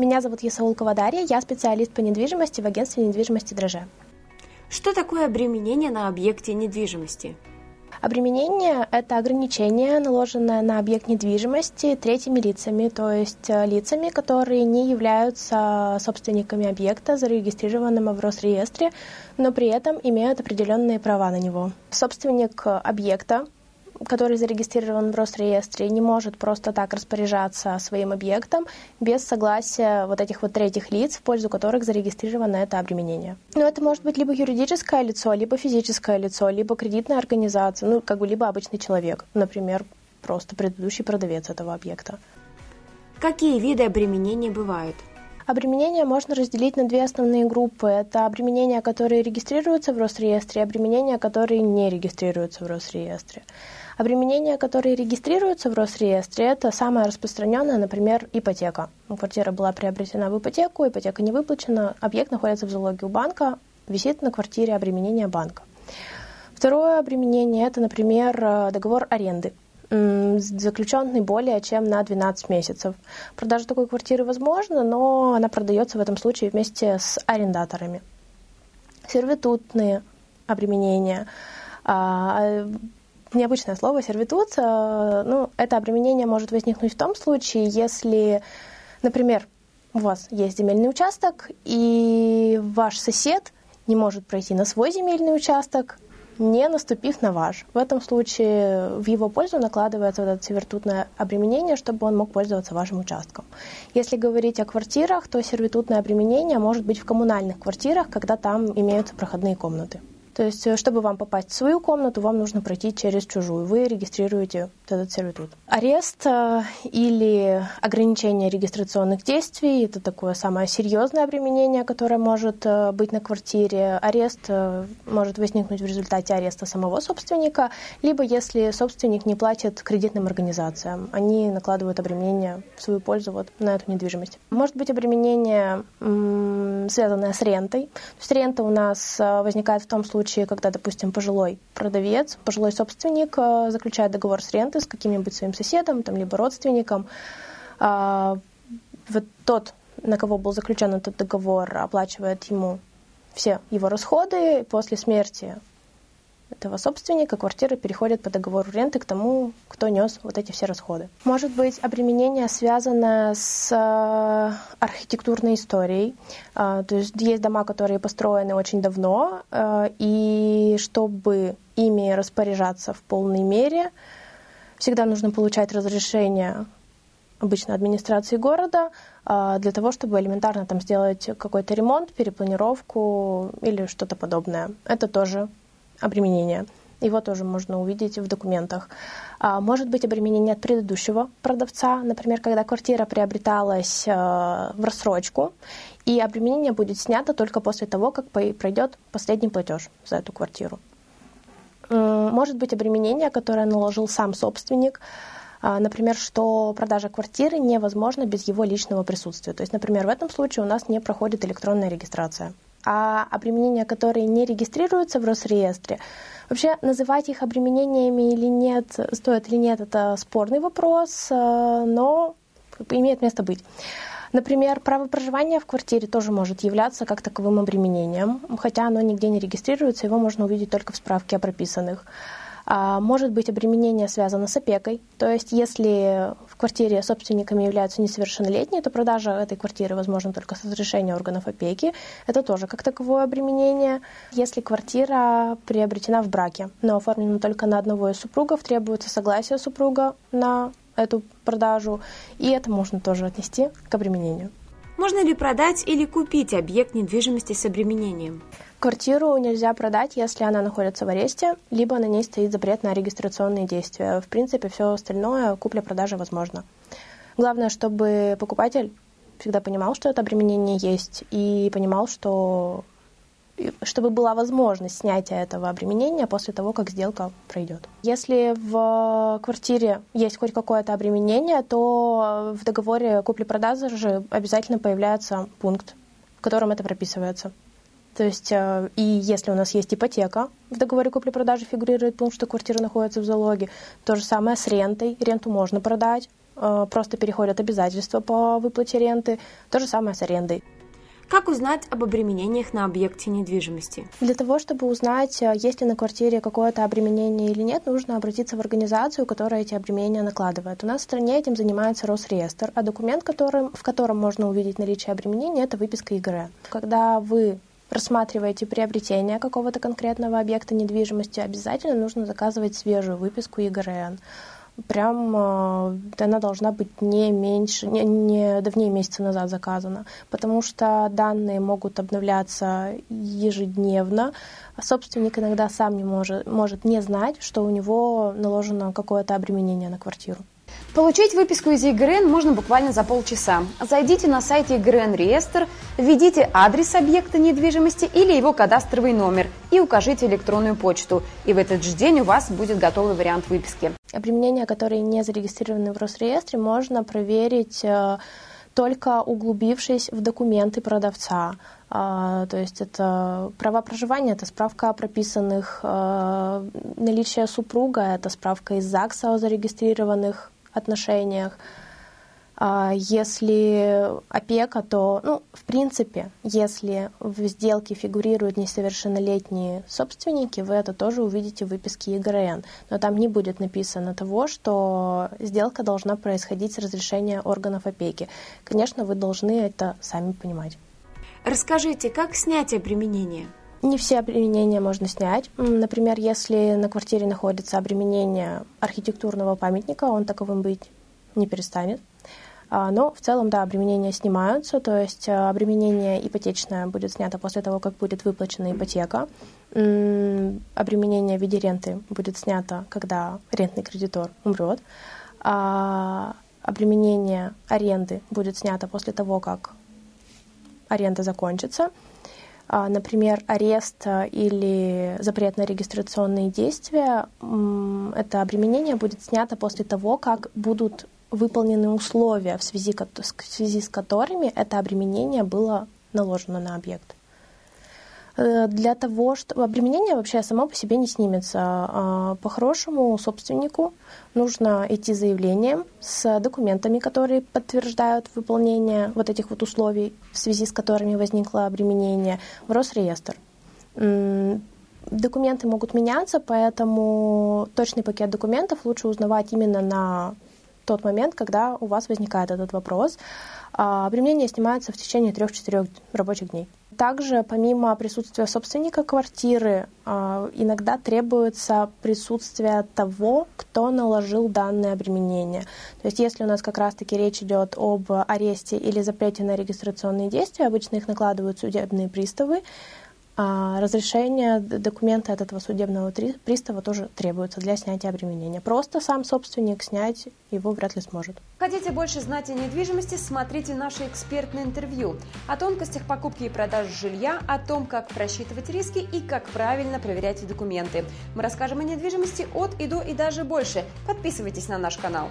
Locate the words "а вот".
147.78-149.24